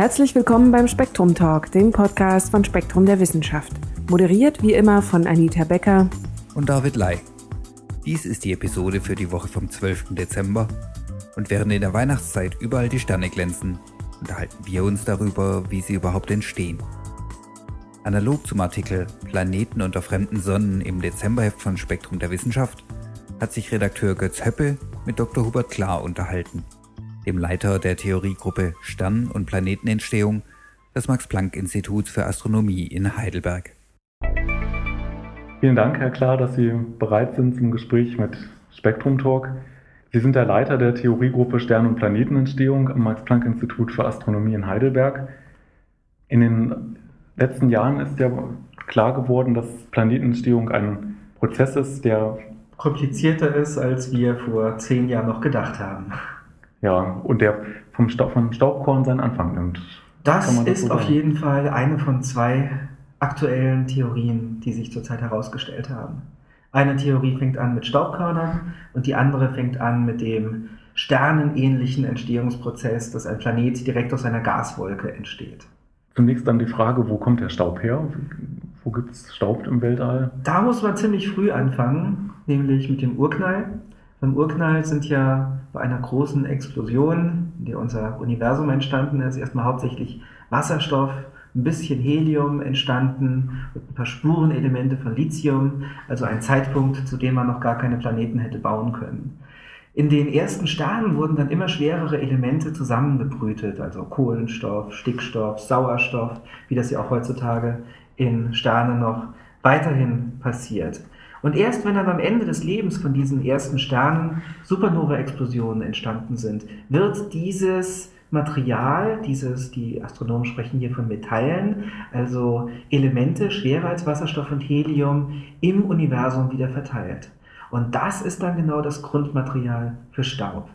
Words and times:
Herzlich 0.00 0.34
willkommen 0.34 0.72
beim 0.72 0.88
Spektrum 0.88 1.34
Talk, 1.34 1.72
dem 1.72 1.92
Podcast 1.92 2.52
von 2.52 2.64
Spektrum 2.64 3.04
der 3.04 3.20
Wissenschaft. 3.20 3.70
Moderiert 4.08 4.62
wie 4.62 4.72
immer 4.72 5.02
von 5.02 5.26
Anita 5.26 5.64
Becker 5.64 6.08
und 6.54 6.70
David 6.70 6.96
Lai. 6.96 7.20
Dies 8.06 8.24
ist 8.24 8.46
die 8.46 8.52
Episode 8.54 9.02
für 9.02 9.14
die 9.14 9.30
Woche 9.30 9.48
vom 9.48 9.68
12. 9.68 10.14
Dezember 10.14 10.68
und 11.36 11.50
während 11.50 11.70
in 11.70 11.82
der 11.82 11.92
Weihnachtszeit 11.92 12.56
überall 12.60 12.88
die 12.88 12.98
Sterne 12.98 13.28
glänzen, 13.28 13.78
unterhalten 14.20 14.64
wir 14.64 14.84
uns 14.84 15.04
darüber, 15.04 15.64
wie 15.68 15.82
sie 15.82 15.96
überhaupt 15.96 16.30
entstehen. 16.30 16.78
Analog 18.02 18.46
zum 18.46 18.62
Artikel 18.62 19.06
Planeten 19.26 19.82
unter 19.82 20.00
fremden 20.00 20.40
Sonnen 20.40 20.80
im 20.80 21.02
Dezemberheft 21.02 21.60
von 21.60 21.76
Spektrum 21.76 22.18
der 22.18 22.30
Wissenschaft 22.30 22.82
hat 23.38 23.52
sich 23.52 23.70
Redakteur 23.70 24.14
Götz 24.14 24.46
Höppe 24.46 24.78
mit 25.04 25.20
Dr. 25.20 25.44
Hubert 25.44 25.68
Klar 25.68 26.02
unterhalten, 26.02 26.64
dem 27.26 27.38
Leiter 27.38 27.78
der 27.78 27.96
Theoriegruppe 27.96 28.74
Stern- 28.82 29.28
und 29.28 29.46
Planetenentstehung 29.46 30.42
des 30.94 31.08
Max-Planck-Instituts 31.08 32.10
für 32.10 32.26
Astronomie 32.26 32.86
in 32.86 33.16
Heidelberg. 33.16 33.70
Vielen 35.60 35.76
Dank, 35.76 35.98
Herr 35.98 36.10
Klar, 36.10 36.36
dass 36.36 36.54
Sie 36.56 36.72
bereit 36.98 37.34
sind 37.34 37.56
zum 37.56 37.70
Gespräch 37.70 38.16
mit 38.18 38.36
Spektrum 38.72 39.18
Talk. 39.18 39.50
Sie 40.12 40.18
sind 40.18 40.34
der 40.34 40.46
Leiter 40.46 40.78
der 40.78 40.94
Theoriegruppe 40.94 41.60
Stern- 41.60 41.86
und 41.86 41.96
Planetenentstehung 41.96 42.88
am 42.88 43.02
Max-Planck-Institut 43.02 43.92
für 43.92 44.06
Astronomie 44.06 44.54
in 44.54 44.66
Heidelberg. 44.66 45.28
In 46.28 46.40
den 46.40 46.96
letzten 47.36 47.68
Jahren 47.68 48.00
ist 48.00 48.18
ja 48.18 48.30
klar 48.86 49.14
geworden, 49.14 49.54
dass 49.54 49.66
Planetenentstehung 49.90 50.70
ein 50.70 51.16
Prozess 51.38 51.76
ist, 51.76 52.04
der 52.04 52.38
komplizierter 52.76 53.54
ist, 53.54 53.78
als 53.78 54.10
wir 54.12 54.36
vor 54.36 54.78
zehn 54.78 55.08
Jahren 55.08 55.26
noch 55.26 55.40
gedacht 55.40 55.78
haben. 55.78 56.12
Ja, 56.82 57.20
und 57.24 57.40
der 57.40 57.58
vom, 57.92 58.08
Staub, 58.08 58.32
vom 58.32 58.52
Staubkorn 58.52 59.04
seinen 59.04 59.20
Anfang 59.20 59.54
nimmt. 59.54 59.80
Das, 60.24 60.46
das 60.46 60.66
ist 60.66 60.86
so 60.86 60.94
auf 60.94 61.02
jeden 61.02 61.34
Fall 61.34 61.68
eine 61.68 61.98
von 61.98 62.22
zwei 62.22 62.70
aktuellen 63.18 63.86
Theorien, 63.86 64.60
die 64.60 64.72
sich 64.72 64.92
zurzeit 64.92 65.20
herausgestellt 65.20 65.90
haben. 65.90 66.22
Eine 66.72 66.96
Theorie 66.96 67.36
fängt 67.36 67.58
an 67.58 67.74
mit 67.74 67.86
Staubkörnern 67.86 68.74
und 68.92 69.06
die 69.06 69.14
andere 69.14 69.52
fängt 69.52 69.80
an 69.80 70.04
mit 70.06 70.20
dem 70.20 70.70
sternenähnlichen 70.94 72.04
Entstehungsprozess, 72.04 73.10
dass 73.10 73.26
ein 73.26 73.38
Planet 73.38 73.86
direkt 73.86 74.12
aus 74.12 74.24
einer 74.24 74.40
Gaswolke 74.40 75.12
entsteht. 75.12 75.66
Zunächst 76.14 76.46
dann 76.46 76.58
die 76.58 76.66
Frage, 76.66 77.08
wo 77.08 77.16
kommt 77.16 77.40
der 77.40 77.48
Staub 77.48 77.82
her? 77.82 78.02
Wo 78.84 78.90
gibt 78.90 79.12
es 79.12 79.34
Staub 79.34 79.66
im 79.66 79.80
Weltall? 79.80 80.30
Da 80.42 80.62
muss 80.62 80.82
man 80.82 80.96
ziemlich 80.96 81.28
früh 81.30 81.50
anfangen, 81.50 82.30
nämlich 82.46 82.88
mit 82.90 83.02
dem 83.02 83.16
Urknall. 83.16 83.80
Beim 84.20 84.36
Urknall 84.36 84.84
sind 84.84 85.06
ja 85.06 85.60
bei 85.72 85.80
einer 85.80 85.98
großen 85.98 86.44
Explosion, 86.44 87.52
in 87.58 87.64
der 87.64 87.78
unser 87.78 88.20
Universum 88.20 88.68
entstanden 88.68 89.20
ist, 89.20 89.36
erstmal 89.36 89.64
hauptsächlich 89.64 90.20
Wasserstoff, 90.50 91.10
ein 91.54 91.64
bisschen 91.64 91.98
Helium 91.98 92.60
entstanden 92.60 93.60
ein 93.74 93.94
paar 93.94 94.06
Spurenelemente 94.06 94.96
von 94.96 95.16
Lithium, 95.16 95.84
also 96.06 96.24
ein 96.24 96.42
Zeitpunkt, 96.42 97.08
zu 97.08 97.16
dem 97.16 97.34
man 97.34 97.46
noch 97.46 97.60
gar 97.60 97.76
keine 97.78 97.96
Planeten 97.96 98.38
hätte 98.38 98.58
bauen 98.58 98.92
können. 98.92 99.38
In 99.94 100.08
den 100.08 100.28
ersten 100.28 100.68
Sternen 100.68 101.16
wurden 101.16 101.36
dann 101.36 101.50
immer 101.50 101.68
schwerere 101.68 102.20
Elemente 102.20 102.72
zusammengebrütet, 102.72 103.80
also 103.80 104.04
Kohlenstoff, 104.04 104.94
Stickstoff, 104.94 105.58
Sauerstoff, 105.58 106.40
wie 106.68 106.76
das 106.76 106.90
ja 106.90 107.00
auch 107.00 107.10
heutzutage 107.10 107.78
in 108.16 108.54
Sternen 108.54 109.00
noch 109.00 109.24
weiterhin 109.62 110.38
passiert. 110.40 111.00
Und 111.42 111.56
erst 111.56 111.84
wenn 111.84 111.94
dann 111.94 112.08
am 112.08 112.18
Ende 112.18 112.44
des 112.44 112.64
Lebens 112.64 112.98
von 112.98 113.12
diesen 113.12 113.44
ersten 113.44 113.78
Sternen 113.78 114.42
Supernova-Explosionen 114.64 115.82
entstanden 115.82 116.36
sind, 116.36 116.66
wird 116.88 117.32
dieses 117.32 118.12
Material, 118.30 119.20
dieses, 119.26 119.70
die 119.70 120.02
Astronomen 120.02 120.44
sprechen 120.44 120.78
hier 120.78 120.94
von 120.94 121.08
Metallen, 121.08 121.90
also 122.12 122.70
Elemente 122.90 123.50
schwerer 123.50 123.88
als 123.88 124.06
Wasserstoff 124.06 124.52
und 124.52 124.60
Helium, 124.60 125.42
im 125.60 125.82
Universum 125.84 126.52
wieder 126.52 126.68
verteilt. 126.68 127.30
Und 127.70 127.94
das 127.94 128.22
ist 128.22 128.42
dann 128.42 128.56
genau 128.56 128.82
das 128.82 129.02
Grundmaterial 129.02 129.96
für 130.12 130.24
Staub. 130.24 130.68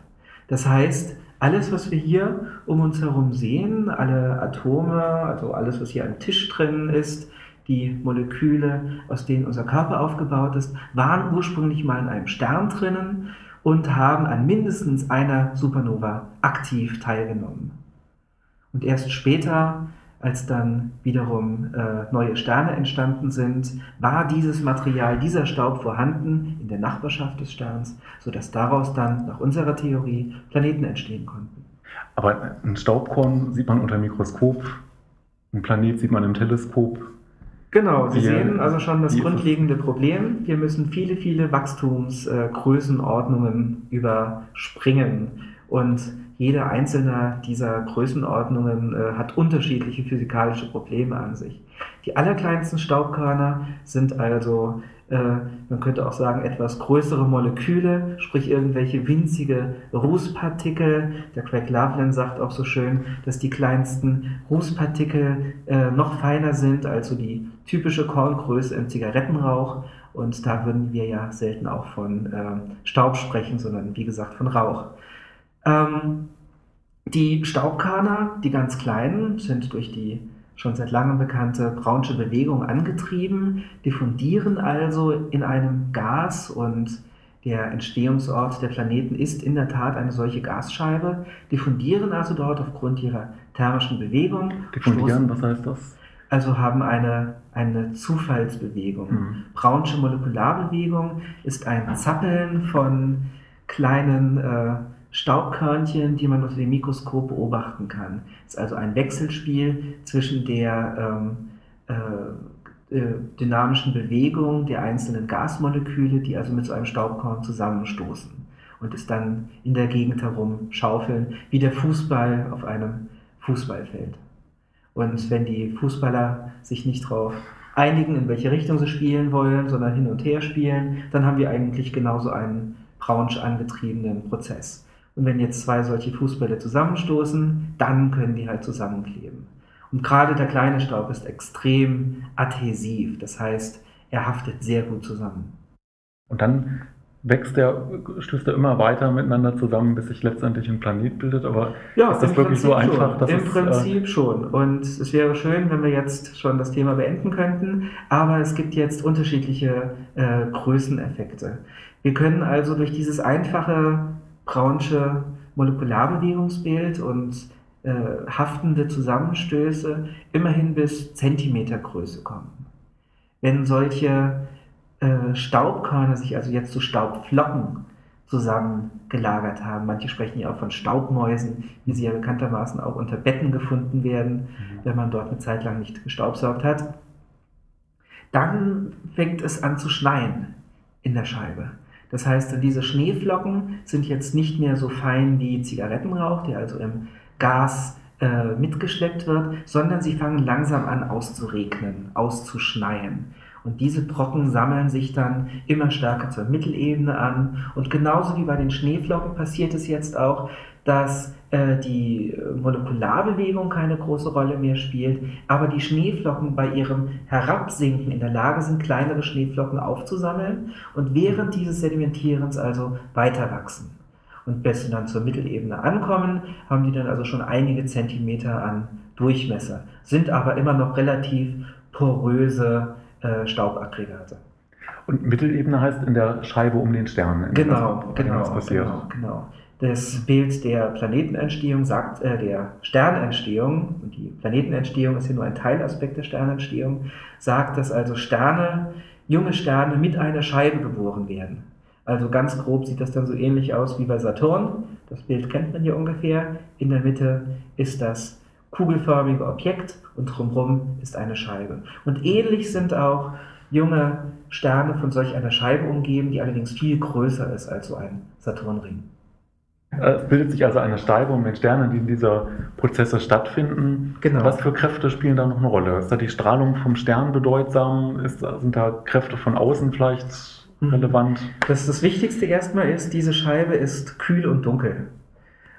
Das 0.48 0.66
heißt, 0.66 1.16
alles, 1.38 1.70
was 1.72 1.90
wir 1.90 1.98
hier 1.98 2.46
um 2.66 2.80
uns 2.80 3.00
herum 3.00 3.32
sehen, 3.32 3.90
alle 3.90 4.40
Atome, 4.40 5.02
also 5.02 5.52
alles, 5.52 5.80
was 5.80 5.90
hier 5.90 6.04
am 6.04 6.18
Tisch 6.18 6.48
drin 6.48 6.88
ist, 6.88 7.30
die 7.68 7.98
Moleküle, 8.02 9.00
aus 9.08 9.26
denen 9.26 9.44
unser 9.44 9.64
Körper 9.64 10.00
aufgebaut 10.00 10.56
ist, 10.56 10.74
waren 10.94 11.34
ursprünglich 11.34 11.84
mal 11.84 12.00
in 12.00 12.08
einem 12.08 12.26
Stern 12.26 12.68
drinnen 12.68 13.30
und 13.62 13.96
haben 13.96 14.26
an 14.26 14.46
mindestens 14.46 15.10
einer 15.10 15.56
Supernova 15.56 16.28
aktiv 16.42 17.00
teilgenommen. 17.00 17.72
Und 18.72 18.84
erst 18.84 19.10
später 19.10 19.86
als 20.20 20.46
dann 20.46 20.92
wiederum 21.02 21.74
äh, 21.74 22.12
neue 22.12 22.36
Sterne 22.36 22.72
entstanden 22.72 23.30
sind, 23.30 23.80
war 23.98 24.26
dieses 24.26 24.62
Material, 24.62 25.18
dieser 25.18 25.46
Staub 25.46 25.82
vorhanden 25.82 26.58
in 26.60 26.68
der 26.68 26.78
Nachbarschaft 26.78 27.38
des 27.40 27.52
Sterns, 27.52 27.96
sodass 28.20 28.50
daraus 28.50 28.94
dann 28.94 29.26
nach 29.26 29.40
unserer 29.40 29.76
Theorie 29.76 30.34
Planeten 30.50 30.84
entstehen 30.84 31.26
konnten. 31.26 31.64
Aber 32.14 32.56
ein 32.64 32.76
Staubkorn 32.76 33.52
sieht 33.54 33.68
man 33.68 33.80
unter 33.80 33.96
dem 33.96 34.02
Mikroskop, 34.02 34.64
ein 35.52 35.62
Planet 35.62 36.00
sieht 36.00 36.10
man 36.10 36.24
im 36.24 36.34
Teleskop. 36.34 36.98
Genau, 37.76 38.08
Sie 38.08 38.20
sehen 38.20 38.58
also 38.58 38.78
schon 38.78 39.02
das 39.02 39.14
grundlegende 39.18 39.76
Problem. 39.76 40.46
Wir 40.46 40.56
müssen 40.56 40.86
viele, 40.86 41.14
viele 41.14 41.52
Wachstumsgrößenordnungen 41.52 43.88
äh, 43.90 43.94
überspringen. 43.94 45.52
Und 45.68 46.00
jede 46.38 46.64
einzelne 46.64 47.42
dieser 47.46 47.82
Größenordnungen 47.82 48.94
äh, 48.94 49.12
hat 49.18 49.36
unterschiedliche 49.36 50.04
physikalische 50.04 50.70
Probleme 50.70 51.18
an 51.18 51.36
sich. 51.36 51.60
Die 52.06 52.16
allerkleinsten 52.16 52.78
Staubkörner 52.78 53.66
sind 53.84 54.18
also, 54.18 54.80
man 55.08 55.80
könnte 55.80 56.06
auch 56.06 56.12
sagen, 56.12 56.44
etwas 56.44 56.80
größere 56.80 57.24
Moleküle, 57.24 58.16
sprich 58.18 58.50
irgendwelche 58.50 59.06
winzige 59.06 59.76
Rußpartikel. 59.92 61.12
Der 61.36 61.44
Craig 61.44 61.70
Loveland 61.70 62.12
sagt 62.12 62.40
auch 62.40 62.50
so 62.50 62.64
schön, 62.64 63.04
dass 63.24 63.38
die 63.38 63.50
kleinsten 63.50 64.40
Rußpartikel 64.50 65.54
äh, 65.66 65.90
noch 65.92 66.18
feiner 66.20 66.54
sind 66.54 66.86
als 66.86 67.16
die 67.16 67.48
typische 67.66 68.06
Korngröße 68.06 68.74
im 68.74 68.88
Zigarettenrauch. 68.88 69.84
Und 70.12 70.44
da 70.44 70.66
würden 70.66 70.92
wir 70.92 71.06
ja 71.06 71.30
selten 71.30 71.68
auch 71.68 71.86
von 71.86 72.26
äh, 72.32 72.56
Staub 72.82 73.16
sprechen, 73.16 73.60
sondern 73.60 73.94
wie 73.94 74.04
gesagt 74.04 74.34
von 74.34 74.48
Rauch. 74.48 74.86
Ähm, 75.64 76.30
die 77.04 77.44
Staubkörner, 77.44 78.38
die 78.42 78.50
ganz 78.50 78.78
kleinen, 78.78 79.38
sind 79.38 79.72
durch 79.72 79.92
die 79.92 80.20
schon 80.56 80.74
seit 80.74 80.90
langem 80.90 81.18
bekannte 81.18 81.70
Brownsche 81.70 82.16
Bewegung 82.16 82.64
angetrieben, 82.64 83.64
diffundieren 83.84 84.58
also 84.58 85.12
in 85.12 85.42
einem 85.42 85.92
Gas 85.92 86.50
und 86.50 86.98
der 87.44 87.70
Entstehungsort 87.70 88.60
der 88.60 88.68
Planeten 88.68 89.14
ist 89.14 89.42
in 89.42 89.54
der 89.54 89.68
Tat 89.68 89.96
eine 89.96 90.10
solche 90.10 90.40
Gasscheibe, 90.40 91.24
diffundieren 91.52 92.12
also 92.12 92.34
dort 92.34 92.58
aufgrund 92.58 93.00
ihrer 93.00 93.28
thermischen 93.54 94.00
Bewegung. 94.00 94.52
Diffundieren, 94.74 95.30
was 95.30 95.42
heißt 95.42 95.64
das? 95.64 95.96
Also 96.28 96.58
haben 96.58 96.82
eine, 96.82 97.34
eine 97.52 97.92
Zufallsbewegung. 97.92 99.12
Mhm. 99.12 99.44
Brownsche 99.54 99.96
Molekularbewegung 99.96 101.22
ist 101.44 101.68
ein 101.68 101.94
Zappeln 101.94 102.64
von 102.64 103.26
kleinen 103.68 104.38
äh, 104.38 104.74
Staubkörnchen, 105.16 106.18
die 106.18 106.28
man 106.28 106.42
unter 106.42 106.56
dem 106.56 106.68
Mikroskop 106.68 107.28
beobachten 107.28 107.88
kann. 107.88 108.20
Es 108.46 108.52
ist 108.52 108.60
also 108.60 108.74
ein 108.74 108.94
Wechselspiel 108.94 109.94
zwischen 110.04 110.44
der 110.44 110.94
ähm, 110.98 111.36
äh, 111.86 112.94
äh, 112.94 113.14
dynamischen 113.40 113.94
Bewegung 113.94 114.66
der 114.66 114.82
einzelnen 114.82 115.26
Gasmoleküle, 115.26 116.20
die 116.20 116.36
also 116.36 116.52
mit 116.52 116.66
so 116.66 116.74
einem 116.74 116.84
Staubkorn 116.84 117.42
zusammenstoßen 117.42 118.30
und 118.80 118.92
es 118.92 119.06
dann 119.06 119.48
in 119.64 119.72
der 119.72 119.86
Gegend 119.86 120.20
herum 120.20 120.68
schaufeln, 120.68 121.36
wie 121.48 121.60
der 121.60 121.72
Fußball 121.72 122.48
auf 122.50 122.66
einem 122.66 123.08
Fußballfeld. 123.40 124.18
Und 124.92 125.30
wenn 125.30 125.46
die 125.46 125.70
Fußballer 125.80 126.52
sich 126.60 126.84
nicht 126.84 127.04
darauf 127.04 127.32
einigen, 127.74 128.16
in 128.16 128.28
welche 128.28 128.50
Richtung 128.50 128.78
sie 128.78 128.86
spielen 128.86 129.32
wollen, 129.32 129.70
sondern 129.70 129.94
hin 129.94 130.08
und 130.08 130.22
her 130.26 130.42
spielen, 130.42 131.04
dann 131.10 131.24
haben 131.24 131.38
wir 131.38 131.48
eigentlich 131.48 131.94
genauso 131.94 132.28
einen 132.28 132.76
Braunsch 132.98 133.38
angetriebenen 133.38 134.28
Prozess. 134.28 134.85
Und 135.16 135.24
wenn 135.24 135.40
jetzt 135.40 135.62
zwei 135.62 135.82
solche 135.82 136.12
Fußbälle 136.12 136.58
zusammenstoßen, 136.58 137.74
dann 137.78 138.10
können 138.10 138.36
die 138.36 138.48
halt 138.48 138.62
zusammenkleben. 138.62 139.46
Und 139.90 140.02
gerade 140.02 140.34
der 140.34 140.46
kleine 140.46 140.78
Staub 140.80 141.10
ist 141.10 141.24
extrem 141.26 142.24
adhesiv, 142.36 143.18
das 143.18 143.40
heißt, 143.40 143.82
er 144.10 144.26
haftet 144.26 144.62
sehr 144.62 144.82
gut 144.82 145.04
zusammen. 145.04 145.52
Und 146.28 146.42
dann 146.42 146.82
wächst 147.22 147.56
der, 147.56 147.82
stößt 148.18 148.46
er 148.46 148.54
immer 148.54 148.78
weiter 148.78 149.10
miteinander 149.10 149.56
zusammen, 149.56 149.94
bis 149.94 150.06
sich 150.06 150.22
letztendlich 150.22 150.68
ein 150.68 150.80
Planet 150.80 151.18
bildet. 151.18 151.44
Aber 151.44 151.74
ja, 151.96 152.12
ist 152.12 152.22
das 152.22 152.36
wirklich 152.36 152.60
Prinzip 152.60 152.66
so 152.66 152.74
einfach? 152.74 153.18
Dass 153.18 153.30
Im 153.30 153.38
es, 153.38 153.44
äh, 153.44 153.48
Prinzip 153.48 154.02
äh, 154.04 154.06
schon. 154.06 154.44
Und 154.44 154.82
es 154.82 155.12
wäre 155.12 155.34
schön, 155.34 155.70
wenn 155.70 155.82
wir 155.82 155.90
jetzt 155.90 156.38
schon 156.38 156.58
das 156.58 156.70
Thema 156.70 156.94
beenden 156.94 157.30
könnten. 157.30 157.90
Aber 158.08 158.38
es 158.38 158.54
gibt 158.54 158.74
jetzt 158.74 159.04
unterschiedliche 159.04 159.90
äh, 160.14 160.46
Größeneffekte. 160.52 161.58
Wir 162.02 162.14
können 162.14 162.42
also 162.42 162.76
durch 162.76 162.92
dieses 162.92 163.18
einfache 163.18 163.98
Brownsche 164.46 165.24
Molekularbewegungsbild 165.54 167.00
und 167.00 167.36
äh, 167.82 167.92
haftende 168.26 168.88
Zusammenstöße 168.88 170.08
immerhin 170.32 170.74
bis 170.74 171.14
Zentimetergröße 171.14 172.22
kommen. 172.22 172.50
Wenn 173.42 173.66
solche 173.66 174.48
äh, 175.00 175.34
Staubkörner 175.34 176.16
sich 176.16 176.36
also 176.36 176.50
jetzt 176.50 176.72
zu 176.72 176.80
Staubflocken 176.80 177.84
zusammengelagert 178.26 179.64
haben. 179.64 179.86
Manche 179.86 180.08
sprechen 180.08 180.40
ja 180.40 180.50
auch 180.50 180.58
von 180.58 180.70
Staubmäusen, 180.70 181.70
wie 181.84 181.92
sie 181.92 182.04
ja 182.04 182.12
bekanntermaßen 182.12 182.80
auch 182.80 182.96
unter 182.96 183.16
Betten 183.16 183.52
gefunden 183.52 184.02
werden, 184.02 184.36
mhm. 184.36 184.80
wenn 184.84 184.96
man 184.96 185.10
dort 185.10 185.28
eine 185.28 185.38
Zeit 185.38 185.64
lang 185.64 185.78
nicht 185.78 186.02
gestaubsaugt 186.02 186.64
hat. 186.64 186.94
Dann 188.32 188.92
fängt 189.14 189.42
es 189.42 189.62
an 189.62 189.78
zu 189.78 189.88
schneien 189.88 190.54
in 191.02 191.14
der 191.14 191.24
Scheibe. 191.24 191.70
Das 192.10 192.26
heißt, 192.26 192.56
diese 192.62 192.82
Schneeflocken 192.82 193.80
sind 193.84 194.06
jetzt 194.06 194.34
nicht 194.34 194.60
mehr 194.60 194.76
so 194.76 194.88
fein 194.88 195.38
wie 195.38 195.62
Zigarettenrauch, 195.62 196.44
der 196.44 196.58
also 196.58 196.78
im 196.78 197.08
Gas 197.38 197.96
äh, 198.20 198.54
mitgeschleppt 198.58 199.26
wird, 199.26 199.56
sondern 199.66 200.00
sie 200.00 200.14
fangen 200.14 200.38
langsam 200.38 200.86
an 200.86 201.04
auszuregnen, 201.04 202.10
auszuschneien. 202.14 203.34
Und 203.64 203.80
diese 203.80 204.06
Brocken 204.06 204.50
sammeln 204.50 204.88
sich 204.88 205.12
dann 205.12 205.48
immer 205.66 205.90
stärker 205.90 206.30
zur 206.30 206.44
Mittelebene 206.44 207.18
an. 207.18 207.66
Und 207.74 207.90
genauso 207.90 208.36
wie 208.36 208.44
bei 208.44 208.56
den 208.56 208.70
Schneeflocken 208.70 209.34
passiert 209.34 209.74
es 209.74 209.88
jetzt 209.88 210.16
auch, 210.16 210.50
dass 210.84 211.34
die 211.84 212.36
Molekularbewegung 212.60 213.68
keine 213.68 213.96
große 213.96 214.32
Rolle 214.32 214.58
mehr 214.58 214.76
spielt, 214.76 215.22
aber 215.48 215.68
die 215.68 215.80
Schneeflocken 215.80 216.54
bei 216.54 216.72
ihrem 216.72 217.08
Herabsinken 217.26 218.12
in 218.12 218.20
der 218.20 218.30
Lage 218.30 218.62
sind, 218.62 218.82
kleinere 218.82 219.22
Schneeflocken 219.22 219.78
aufzusammeln 219.78 220.72
und 220.94 221.14
während 221.14 221.54
dieses 221.54 221.80
Sedimentierens 221.80 222.58
also 222.58 222.98
weiter 223.14 223.50
wachsen. 223.50 223.90
Und 224.46 224.62
bis 224.62 224.84
sie 224.84 224.90
dann 224.90 225.08
zur 225.08 225.22
Mittelebene 225.22 225.82
ankommen, 225.82 226.42
haben 226.70 226.84
die 226.84 226.92
dann 226.92 227.08
also 227.08 227.24
schon 227.24 227.42
einige 227.42 227.84
Zentimeter 227.84 228.62
an 228.62 228.88
Durchmesser, 229.16 229.84
sind 230.02 230.30
aber 230.30 230.56
immer 230.56 230.72
noch 230.72 230.96
relativ 230.96 231.54
poröse 231.92 232.94
äh, 233.22 233.46
Staubaggregate. 233.46 234.36
Und 235.06 235.22
Mittelebene 235.22 235.80
heißt 235.80 236.02
in 236.04 236.14
der 236.14 236.42
Scheibe 236.44 236.78
um 236.78 236.92
den 236.92 237.06
Stern. 237.06 237.50
Genau, 237.54 238.04
was, 238.06 238.14
genau, 238.14 238.42
passiert. 238.42 238.86
genau, 238.86 239.02
genau. 239.08 239.48
Das 239.78 240.24
Bild 240.24 240.64
der 240.64 240.86
Planetenentstehung 240.86 241.84
sagt, 241.84 242.22
äh, 242.22 242.38
der 242.38 242.72
Sternentstehung, 242.80 243.96
und 244.02 244.16
die 244.16 244.32
Planetenentstehung 244.40 245.18
ist 245.18 245.28
ja 245.28 245.34
nur 245.34 245.44
ein 245.44 245.54
Teilaspekt 245.54 246.16
der 246.16 246.22
Sternentstehung, 246.22 247.10
sagt, 247.38 247.76
dass 247.76 247.92
also 247.92 248.14
Sterne, 248.14 248.94
junge 249.28 249.52
Sterne 249.52 249.96
mit 249.96 250.16
einer 250.16 250.40
Scheibe 250.40 250.78
geboren 250.78 251.28
werden. 251.28 251.64
Also 252.06 252.30
ganz 252.30 252.56
grob 252.56 252.86
sieht 252.86 253.00
das 253.00 253.10
dann 253.10 253.26
so 253.26 253.34
ähnlich 253.34 253.74
aus 253.74 253.98
wie 253.98 254.04
bei 254.04 254.16
Saturn. 254.18 254.84
Das 255.10 255.20
Bild 255.22 255.50
kennt 255.50 255.74
man 255.74 255.82
hier 255.82 255.96
ungefähr. 255.96 256.56
In 256.78 256.88
der 256.88 257.00
Mitte 257.00 257.42
ist 257.76 258.00
das 258.00 258.40
kugelförmige 258.70 259.46
Objekt 259.46 259.98
und 260.16 260.26
drumherum 260.26 260.98
ist 261.02 261.16
eine 261.16 261.36
Scheibe. 261.36 261.82
Und 262.04 262.24
ähnlich 262.24 262.72
sind 262.72 262.94
auch 262.94 263.32
junge 263.70 264.18
Sterne 264.48 264.94
von 264.94 265.10
solch 265.10 265.34
einer 265.34 265.50
Scheibe 265.50 265.86
umgeben, 265.88 266.30
die 266.30 266.40
allerdings 266.40 266.72
viel 266.72 266.98
größer 266.98 267.52
ist 267.52 267.68
als 267.68 267.88
so 267.88 267.96
ein 267.96 268.22
Saturnring. 268.38 269.02
Es 269.90 270.28
bildet 270.28 270.50
sich 270.50 270.64
also 270.64 270.78
eine 270.78 270.98
Scheibe 270.98 271.32
um 271.32 271.44
den 271.44 271.56
Sternen, 271.56 271.90
die 271.90 271.96
in 271.98 272.06
dieser 272.06 272.48
Prozesse 272.76 273.18
stattfinden. 273.20 274.16
Genau. 274.20 274.44
Was 274.44 274.60
für 274.60 274.72
Kräfte 274.72 275.10
spielen 275.10 275.36
da 275.36 275.46
noch 275.46 275.58
eine 275.58 275.68
Rolle? 275.68 275.98
Ist 275.98 276.08
da 276.08 276.16
die 276.16 276.28
Strahlung 276.28 276.76
vom 276.76 276.96
Stern 276.96 277.32
bedeutsam? 277.32 278.20
Ist, 278.20 278.40
sind 278.40 278.76
da 278.76 278.90
Kräfte 278.90 279.36
von 279.36 279.56
außen 279.56 279.92
vielleicht 279.92 280.26
mhm. 280.80 280.90
relevant? 280.90 281.40
Das, 281.66 281.86
das 281.86 282.02
Wichtigste 282.02 282.46
erstmal 282.46 282.90
ist, 282.90 283.12
diese 283.12 283.32
Scheibe 283.32 283.74
ist 283.74 284.18
kühl 284.18 284.46
und 284.46 284.62
dunkel. 284.62 285.08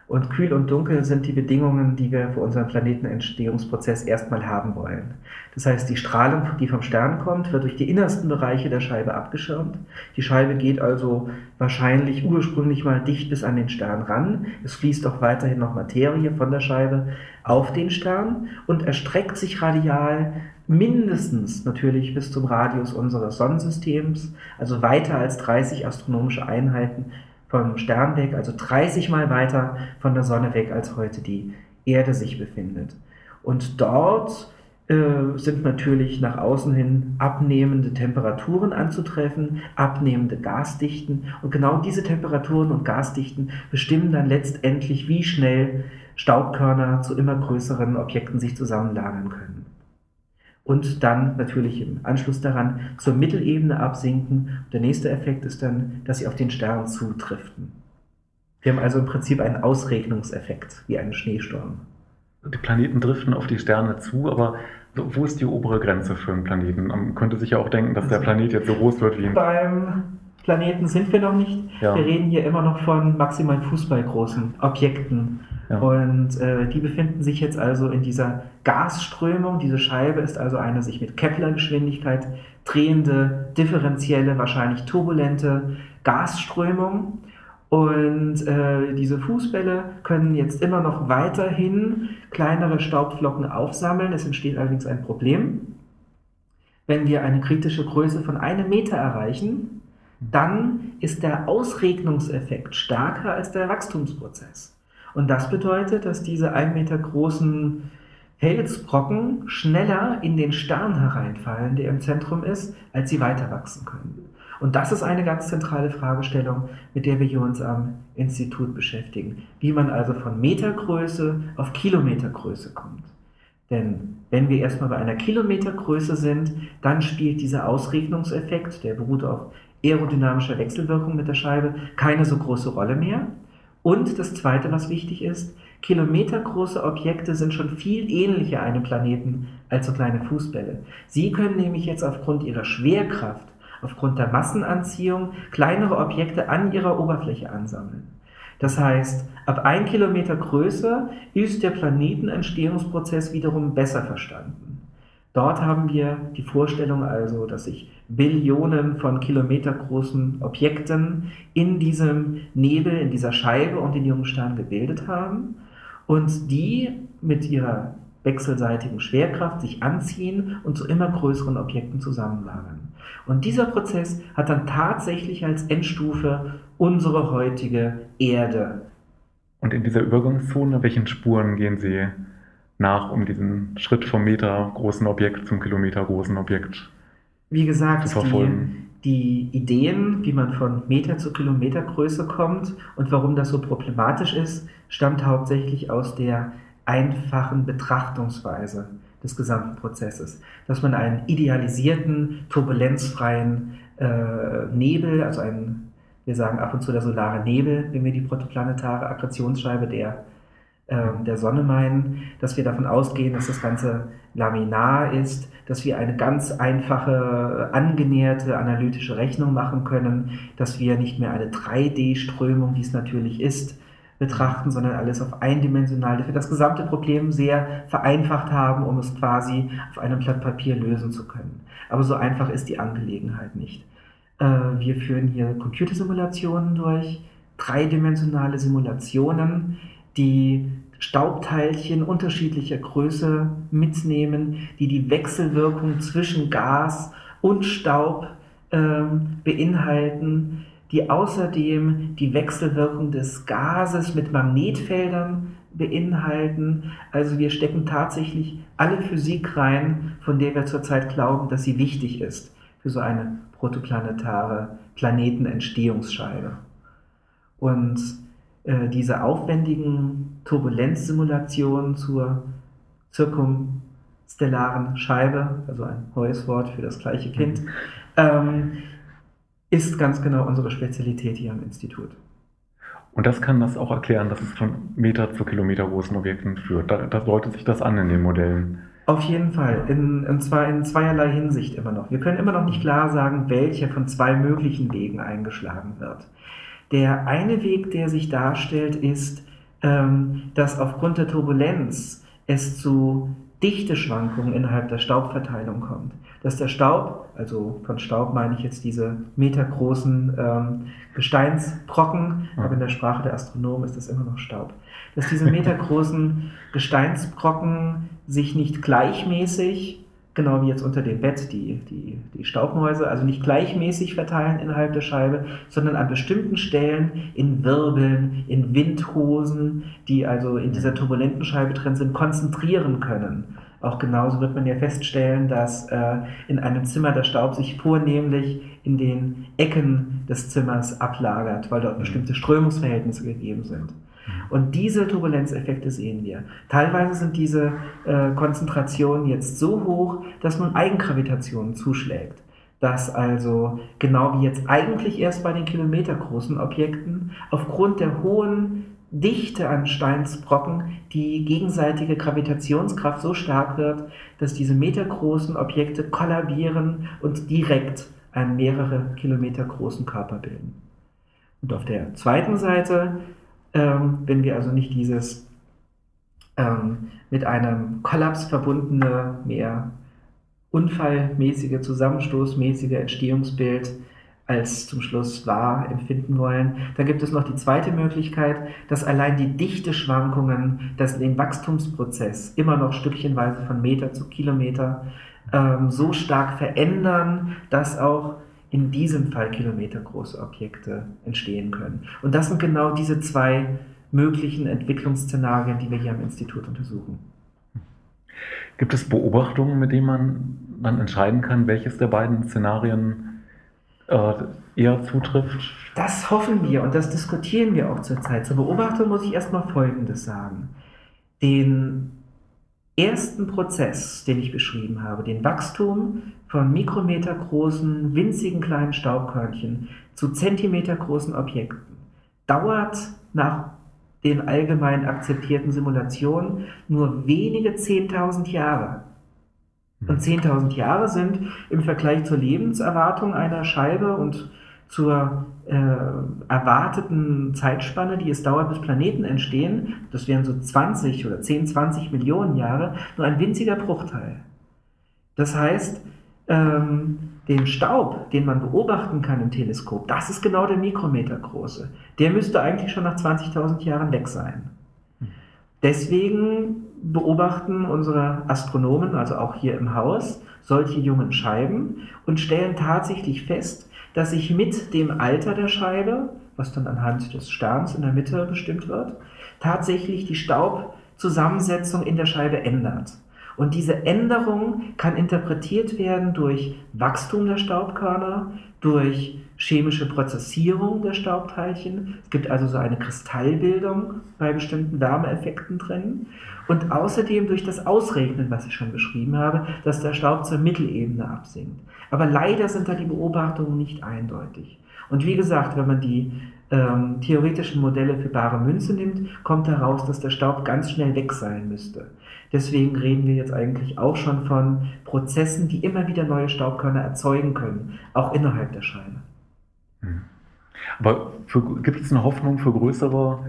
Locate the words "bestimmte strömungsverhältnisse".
342.00-343.24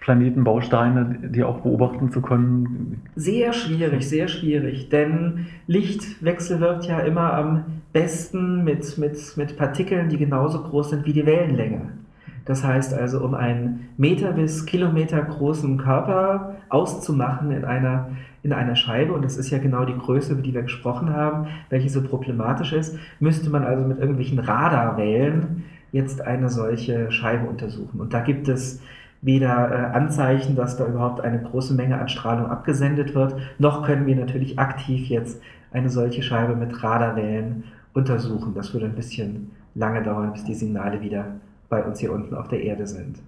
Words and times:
Planetenbausteine, 0.00 1.30
die 1.30 1.42
auch 1.42 1.60
beobachten 1.60 2.10
zu 2.10 2.22
können? 2.22 3.02
Sehr 3.16 3.52
schwierig, 3.52 4.08
sehr 4.08 4.28
schwierig, 4.28 4.88
denn 4.88 5.46
Lichtwechsel 5.66 6.60
wirkt 6.60 6.86
ja 6.86 7.00
immer 7.00 7.34
am 7.34 7.64
besten 7.92 8.64
mit, 8.64 8.96
mit, 8.98 9.36
mit 9.36 9.56
Partikeln, 9.56 10.08
die 10.08 10.18
genauso 10.18 10.62
groß 10.62 10.90
sind 10.90 11.04
wie 11.06 11.12
die 11.12 11.26
Wellenlänge. 11.26 11.97
Das 12.48 12.64
heißt 12.64 12.94
also, 12.94 13.22
um 13.22 13.34
einen 13.34 13.90
Meter 13.98 14.32
bis 14.32 14.64
Kilometer 14.64 15.20
großen 15.20 15.76
Körper 15.76 16.56
auszumachen 16.70 17.50
in 17.50 17.66
einer, 17.66 18.08
in 18.42 18.54
einer 18.54 18.74
Scheibe, 18.74 19.12
und 19.12 19.22
das 19.22 19.36
ist 19.36 19.50
ja 19.50 19.58
genau 19.58 19.84
die 19.84 19.98
Größe, 19.98 20.32
über 20.32 20.40
die 20.40 20.54
wir 20.54 20.62
gesprochen 20.62 21.12
haben, 21.12 21.48
welche 21.68 21.90
so 21.90 22.02
problematisch 22.02 22.72
ist, 22.72 22.96
müsste 23.20 23.50
man 23.50 23.64
also 23.64 23.86
mit 23.86 23.98
irgendwelchen 23.98 24.38
Radarwellen 24.38 25.64
jetzt 25.92 26.22
eine 26.22 26.48
solche 26.48 27.12
Scheibe 27.12 27.46
untersuchen. 27.46 28.00
Und 28.00 28.14
da 28.14 28.20
gibt 28.20 28.48
es 28.48 28.80
weder 29.20 29.70
äh, 29.70 29.94
Anzeichen, 29.94 30.56
dass 30.56 30.78
da 30.78 30.86
überhaupt 30.86 31.20
eine 31.20 31.42
große 31.42 31.74
Menge 31.74 32.00
an 32.00 32.08
Strahlung 32.08 32.46
abgesendet 32.46 33.14
wird, 33.14 33.36
noch 33.58 33.84
können 33.84 34.06
wir 34.06 34.16
natürlich 34.16 34.58
aktiv 34.58 35.08
jetzt 35.08 35.42
eine 35.70 35.90
solche 35.90 36.22
Scheibe 36.22 36.56
mit 36.56 36.82
Radarwellen 36.82 37.64
untersuchen. 37.92 38.54
Das 38.54 38.72
würde 38.72 38.86
ein 38.86 38.94
bisschen 38.94 39.50
lange 39.74 40.02
dauern, 40.02 40.32
bis 40.32 40.44
die 40.44 40.54
Signale 40.54 41.02
wieder 41.02 41.26
bei 41.68 41.84
uns 41.84 42.00
hier 42.00 42.12
unten 42.12 42.34
auf 42.34 42.48
der 42.48 42.62
Erde 42.62 42.86
sind. 42.86 43.18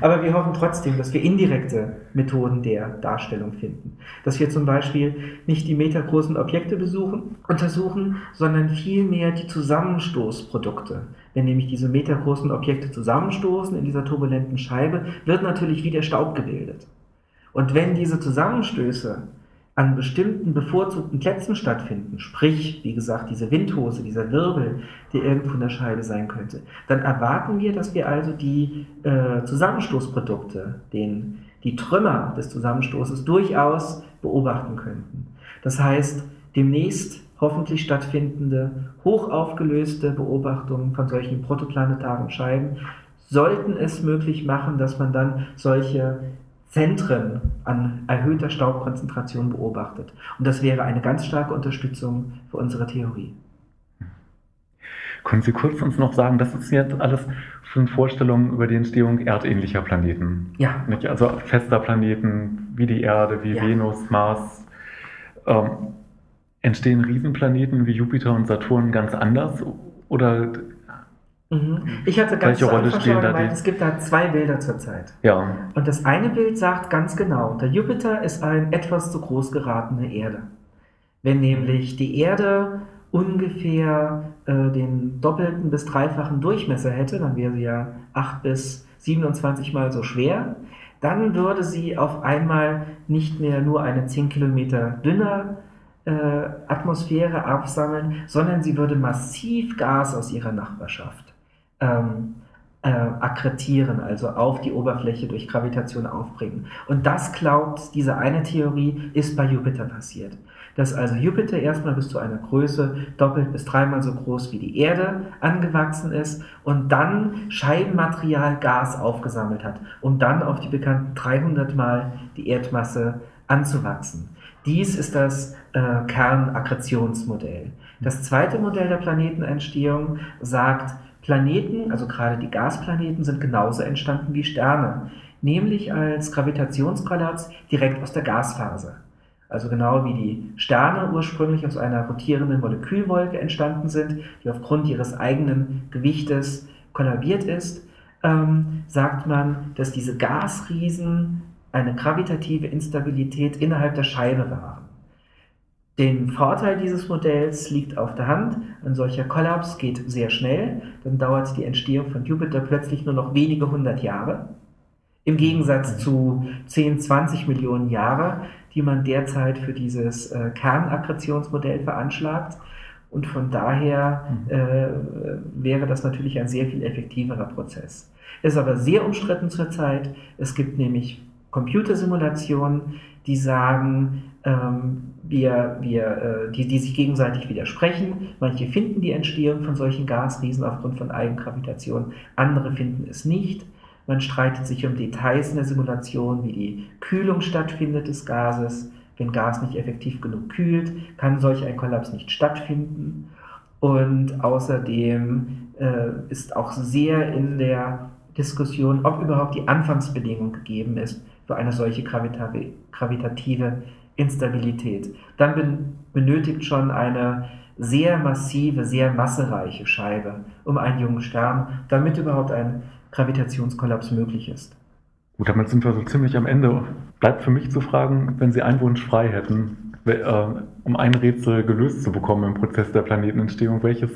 Aber 0.00 0.22
wir 0.22 0.32
hoffen 0.32 0.54
trotzdem, 0.54 0.96
dass 0.96 1.12
wir 1.12 1.22
indirekte 1.22 1.96
Methoden 2.14 2.62
der 2.62 2.88
Darstellung 2.88 3.52
finden. 3.54 3.98
Dass 4.24 4.38
wir 4.38 4.48
zum 4.48 4.64
Beispiel 4.64 5.40
nicht 5.46 5.66
die 5.66 5.74
metergroßen 5.74 6.36
Objekte 6.36 6.76
besuchen, 6.76 7.36
untersuchen, 7.48 8.18
sondern 8.32 8.68
vielmehr 8.68 9.32
die 9.32 9.48
Zusammenstoßprodukte. 9.48 11.02
Wenn 11.34 11.46
nämlich 11.46 11.66
diese 11.66 11.88
metergroßen 11.88 12.50
Objekte 12.52 12.92
zusammenstoßen 12.92 13.76
in 13.76 13.84
dieser 13.84 14.04
turbulenten 14.04 14.58
Scheibe, 14.58 15.06
wird 15.24 15.42
natürlich 15.42 15.82
wieder 15.82 16.02
Staub 16.02 16.36
gebildet. 16.36 16.86
Und 17.52 17.74
wenn 17.74 17.94
diese 17.96 18.20
Zusammenstöße 18.20 19.22
an 19.78 19.94
bestimmten 19.94 20.54
bevorzugten 20.54 21.20
Plätzen 21.20 21.54
stattfinden, 21.54 22.18
sprich, 22.18 22.80
wie 22.82 22.94
gesagt, 22.94 23.30
diese 23.30 23.48
Windhose, 23.52 24.02
dieser 24.02 24.32
Wirbel, 24.32 24.80
der 25.12 25.22
irgendwo 25.22 25.54
in 25.54 25.60
der 25.60 25.68
Scheibe 25.68 26.02
sein 26.02 26.26
könnte, 26.26 26.62
dann 26.88 26.98
erwarten 27.02 27.60
wir, 27.60 27.72
dass 27.72 27.94
wir 27.94 28.08
also 28.08 28.32
die 28.32 28.86
äh, 29.04 29.44
Zusammenstoßprodukte, 29.44 30.80
den, 30.92 31.44
die 31.62 31.76
Trümmer 31.76 32.34
des 32.36 32.50
Zusammenstoßes 32.50 33.24
durchaus 33.24 34.02
beobachten 34.20 34.74
könnten. 34.74 35.28
Das 35.62 35.80
heißt, 35.80 36.24
demnächst 36.56 37.22
hoffentlich 37.40 37.82
stattfindende, 37.82 38.72
hochaufgelöste 39.04 40.10
Beobachtungen 40.10 40.92
von 40.92 41.08
solchen 41.08 41.42
protoplanetaren 41.42 42.30
Scheiben 42.30 42.78
sollten 43.28 43.76
es 43.76 44.02
möglich 44.02 44.44
machen, 44.44 44.76
dass 44.76 44.98
man 44.98 45.12
dann 45.12 45.46
solche 45.54 46.18
Zentren 46.68 47.40
an 47.64 48.04
erhöhter 48.06 48.50
Staubkonzentration 48.50 49.50
beobachtet. 49.50 50.12
Und 50.38 50.46
das 50.46 50.62
wäre 50.62 50.82
eine 50.82 51.00
ganz 51.00 51.24
starke 51.24 51.54
Unterstützung 51.54 52.32
für 52.50 52.58
unsere 52.58 52.86
Theorie. 52.86 53.34
Können 55.24 55.42
Sie 55.42 55.52
kurz 55.52 55.82
uns 55.82 55.98
noch 55.98 56.12
sagen, 56.12 56.38
das 56.38 56.54
ist 56.54 56.70
jetzt 56.70 56.98
alles 57.00 57.26
schon 57.62 57.88
Vorstellungen 57.88 58.52
über 58.52 58.66
die 58.66 58.76
Entstehung 58.76 59.26
erdähnlicher 59.26 59.82
Planeten? 59.82 60.52
Ja. 60.58 60.86
Also 61.08 61.28
fester 61.44 61.80
Planeten 61.80 62.68
wie 62.76 62.86
die 62.86 63.02
Erde, 63.02 63.42
wie 63.42 63.54
ja. 63.54 63.62
Venus, 63.62 64.08
Mars. 64.10 64.64
Ähm, 65.46 65.70
entstehen 66.62 67.02
Riesenplaneten 67.02 67.86
wie 67.86 67.92
Jupiter 67.92 68.32
und 68.32 68.46
Saturn 68.46 68.92
ganz 68.92 69.14
anders? 69.14 69.62
Oder 70.08 70.52
Mhm. 71.50 72.02
Ich 72.04 72.20
hatte 72.20 72.36
ganz 72.36 72.60
Welche 72.60 72.70
Rolle 72.70 72.90
spielen 72.90 73.22
da 73.22 73.28
gemeint, 73.28 73.52
es 73.52 73.62
gibt 73.62 73.80
da 73.80 73.98
zwei 73.98 74.28
Bilder 74.28 74.60
zurzeit. 74.60 75.14
Ja. 75.22 75.56
Und 75.74 75.88
das 75.88 76.04
eine 76.04 76.28
Bild 76.28 76.58
sagt 76.58 76.90
ganz 76.90 77.16
genau, 77.16 77.54
der 77.54 77.68
Jupiter 77.68 78.22
ist 78.22 78.42
eine 78.42 78.70
etwas 78.72 79.10
zu 79.12 79.20
groß 79.20 79.50
geratene 79.50 80.12
Erde. 80.12 80.42
Wenn 81.22 81.40
nämlich 81.40 81.96
die 81.96 82.18
Erde 82.18 82.82
ungefähr 83.12 84.24
äh, 84.44 84.70
den 84.70 85.22
doppelten 85.22 85.70
bis 85.70 85.86
dreifachen 85.86 86.42
Durchmesser 86.42 86.90
hätte, 86.90 87.18
dann 87.18 87.34
wäre 87.36 87.52
sie 87.52 87.62
ja 87.62 87.88
8 88.12 88.42
bis 88.42 88.86
27 88.98 89.72
mal 89.72 89.90
so 89.90 90.02
schwer, 90.02 90.56
dann 91.00 91.34
würde 91.34 91.64
sie 91.64 91.96
auf 91.96 92.22
einmal 92.22 92.82
nicht 93.06 93.40
mehr 93.40 93.62
nur 93.62 93.82
eine 93.82 94.06
10 94.06 94.28
Kilometer 94.28 94.98
dünner 95.02 95.56
äh, 96.04 96.10
Atmosphäre 96.66 97.46
absammeln, 97.46 98.24
sondern 98.26 98.62
sie 98.62 98.76
würde 98.76 98.96
massiv 98.96 99.78
Gas 99.78 100.14
aus 100.14 100.30
ihrer 100.30 100.52
Nachbarschaft 100.52 101.28
ähm, 101.80 102.34
äh, 102.82 102.90
akkretieren, 102.90 104.00
also 104.00 104.28
auf 104.28 104.60
die 104.60 104.72
Oberfläche 104.72 105.26
durch 105.26 105.48
Gravitation 105.48 106.06
aufbringen. 106.06 106.66
Und 106.86 107.06
das 107.06 107.32
glaubt 107.32 107.94
diese 107.94 108.16
eine 108.16 108.42
Theorie, 108.44 109.10
ist 109.14 109.36
bei 109.36 109.44
Jupiter 109.44 109.84
passiert. 109.84 110.38
Dass 110.76 110.94
also 110.94 111.16
Jupiter 111.16 111.58
erstmal 111.58 111.94
bis 111.94 112.08
zu 112.08 112.20
einer 112.20 112.36
Größe 112.36 112.96
doppelt 113.16 113.52
bis 113.52 113.64
dreimal 113.64 114.00
so 114.00 114.14
groß 114.14 114.52
wie 114.52 114.60
die 114.60 114.78
Erde 114.78 115.22
angewachsen 115.40 116.12
ist 116.12 116.44
und 116.62 116.88
dann 116.90 117.50
Scheibenmaterial 117.50 118.58
Gas 118.60 118.98
aufgesammelt 119.00 119.64
hat, 119.64 119.80
um 120.00 120.20
dann 120.20 120.40
auf 120.40 120.60
die 120.60 120.68
bekannten 120.68 121.16
300 121.16 121.74
Mal 121.74 122.12
die 122.36 122.48
Erdmasse 122.48 123.20
anzuwachsen. 123.48 124.28
Dies 124.66 124.96
ist 124.96 125.16
das 125.16 125.56
äh, 125.72 126.04
Kernakkretionsmodell. 126.06 127.72
Das 128.00 128.22
zweite 128.22 128.60
Modell 128.60 128.88
der 128.88 128.98
Planetenentstehung 128.98 130.18
sagt, 130.40 130.94
Planeten, 131.28 131.92
also 131.92 132.06
gerade 132.06 132.38
die 132.38 132.50
Gasplaneten, 132.50 133.22
sind 133.22 133.38
genauso 133.38 133.82
entstanden 133.82 134.32
wie 134.32 134.44
Sterne, 134.44 135.10
nämlich 135.42 135.92
als 135.92 136.32
Gravitationskollaps 136.32 137.50
direkt 137.70 138.02
aus 138.02 138.14
der 138.14 138.22
Gasphase. 138.22 138.94
Also 139.50 139.68
genau 139.68 140.06
wie 140.06 140.14
die 140.14 140.52
Sterne 140.56 141.12
ursprünglich 141.12 141.66
aus 141.66 141.76
einer 141.76 142.06
rotierenden 142.06 142.62
Molekülwolke 142.62 143.38
entstanden 143.38 143.90
sind, 143.90 144.22
die 144.42 144.48
aufgrund 144.48 144.88
ihres 144.88 145.12
eigenen 145.20 145.82
Gewichtes 145.90 146.66
kollabiert 146.94 147.44
ist, 147.44 147.86
ähm, 148.22 148.84
sagt 148.86 149.26
man, 149.26 149.72
dass 149.74 149.92
diese 149.92 150.16
Gasriesen 150.16 151.42
eine 151.72 151.94
gravitative 151.94 152.68
Instabilität 152.68 153.58
innerhalb 153.58 153.96
der 153.96 154.04
Scheibe 154.04 154.50
waren. 154.50 154.87
Den 155.98 156.30
Vorteil 156.30 156.78
dieses 156.78 157.08
Modells 157.08 157.70
liegt 157.70 157.98
auf 157.98 158.14
der 158.14 158.28
Hand. 158.28 158.56
Ein 158.84 158.94
solcher 158.94 159.24
Kollaps 159.24 159.78
geht 159.78 160.08
sehr 160.08 160.30
schnell. 160.30 160.80
Dann 161.02 161.18
dauert 161.18 161.56
die 161.56 161.64
Entstehung 161.64 162.10
von 162.10 162.24
Jupiter 162.24 162.60
plötzlich 162.60 163.04
nur 163.04 163.14
noch 163.14 163.34
wenige 163.34 163.68
hundert 163.68 164.00
Jahre. 164.00 164.48
Im 165.24 165.36
Gegensatz 165.36 165.98
zu 165.98 166.48
10, 166.66 167.00
20 167.00 167.48
Millionen 167.48 167.90
Jahre, 167.90 168.42
die 168.74 168.82
man 168.82 169.04
derzeit 169.04 169.58
für 169.58 169.72
dieses 169.72 170.30
äh, 170.30 170.50
Kernakkretionsmodell 170.54 171.80
veranschlagt. 171.80 172.56
Und 173.10 173.26
von 173.26 173.50
daher 173.50 174.24
mhm. 174.46 174.50
äh, 174.50 175.64
wäre 175.64 175.86
das 175.86 176.04
natürlich 176.04 176.38
ein 176.38 176.46
sehr 176.46 176.66
viel 176.66 176.84
effektiverer 176.84 177.46
Prozess. 177.46 178.08
Ist 178.42 178.56
aber 178.56 178.76
sehr 178.76 179.04
umstritten 179.04 179.50
zurzeit. 179.50 180.14
Es 180.36 180.54
gibt 180.54 180.78
nämlich 180.78 181.20
Computersimulationen, 181.50 183.00
die 183.28 183.36
sagen, 183.36 184.22
ähm, 184.42 185.14
wir, 185.22 185.76
wir, 185.80 186.06
äh, 186.06 186.52
die, 186.52 186.66
die 186.66 186.78
sich 186.78 186.94
gegenseitig 186.94 187.48
widersprechen. 187.50 188.28
Manche 188.40 188.66
finden 188.66 189.02
die 189.02 189.12
Entstehung 189.12 189.62
von 189.64 189.76
solchen 189.76 190.06
Gasriesen 190.06 190.64
aufgrund 190.64 190.96
von 190.96 191.10
Eigengravitation, 191.10 192.14
andere 192.36 192.72
finden 192.72 193.06
es 193.08 193.26
nicht. 193.26 193.66
Man 194.06 194.22
streitet 194.22 194.66
sich 194.66 194.86
um 194.86 194.96
Details 194.96 195.50
in 195.50 195.56
der 195.56 195.66
Simulation, 195.66 196.42
wie 196.44 196.52
die 196.52 196.86
Kühlung 197.00 197.42
stattfindet 197.42 198.08
des 198.08 198.24
Gases. 198.24 198.90
Wenn 199.18 199.32
Gas 199.32 199.60
nicht 199.60 199.76
effektiv 199.76 200.22
genug 200.22 200.48
kühlt, 200.48 200.92
kann 201.18 201.40
solch 201.40 201.66
ein 201.66 201.76
Kollaps 201.76 202.12
nicht 202.12 202.30
stattfinden. 202.30 203.28
Und 203.80 204.42
außerdem 204.42 205.46
äh, 205.78 206.30
ist 206.30 206.56
auch 206.56 206.72
sehr 206.72 207.34
in 207.34 207.58
der 207.58 208.08
Diskussion, 208.38 209.04
ob 209.04 209.20
überhaupt 209.20 209.56
die 209.56 209.68
Anfangsbedingung 209.68 210.52
gegeben 210.52 210.96
ist 210.96 211.20
für 211.48 211.56
eine 211.56 211.72
solche 211.72 212.04
gravitative 212.04 213.82
Instabilität. 214.16 215.14
Dann 215.38 215.96
benötigt 216.12 216.62
schon 216.62 216.90
eine 216.90 217.48
sehr 217.78 218.18
massive, 218.18 218.84
sehr 218.84 219.12
massereiche 219.12 219.86
Scheibe 219.86 220.44
um 220.64 220.76
einen 220.76 221.00
jungen 221.00 221.22
Stern, 221.22 221.80
damit 221.88 222.18
überhaupt 222.18 222.52
ein 222.52 222.82
Gravitationskollaps 223.12 224.10
möglich 224.10 224.50
ist. 224.50 224.76
Gut, 225.38 225.48
damit 225.48 225.70
sind 225.70 225.84
wir 225.84 225.94
so 225.94 226.02
ziemlich 226.02 226.36
am 226.36 226.44
Ende. 226.44 226.84
Bleibt 227.18 227.42
für 227.42 227.50
mich 227.50 227.70
zu 227.70 227.80
fragen, 227.80 228.34
wenn 228.38 228.52
Sie 228.52 228.60
einen 228.60 228.80
Wunsch 228.80 229.02
frei 229.06 229.28
hätten, 229.28 229.94
äh, 230.04 230.18
um 230.84 230.96
ein 230.96 231.14
Rätsel 231.14 231.64
gelöst 231.64 232.02
zu 232.02 232.12
bekommen 232.12 232.44
im 232.44 232.54
Prozess 232.54 232.92
der 232.92 233.02
Planetenentstehung, 233.02 233.82
welches, 233.82 234.10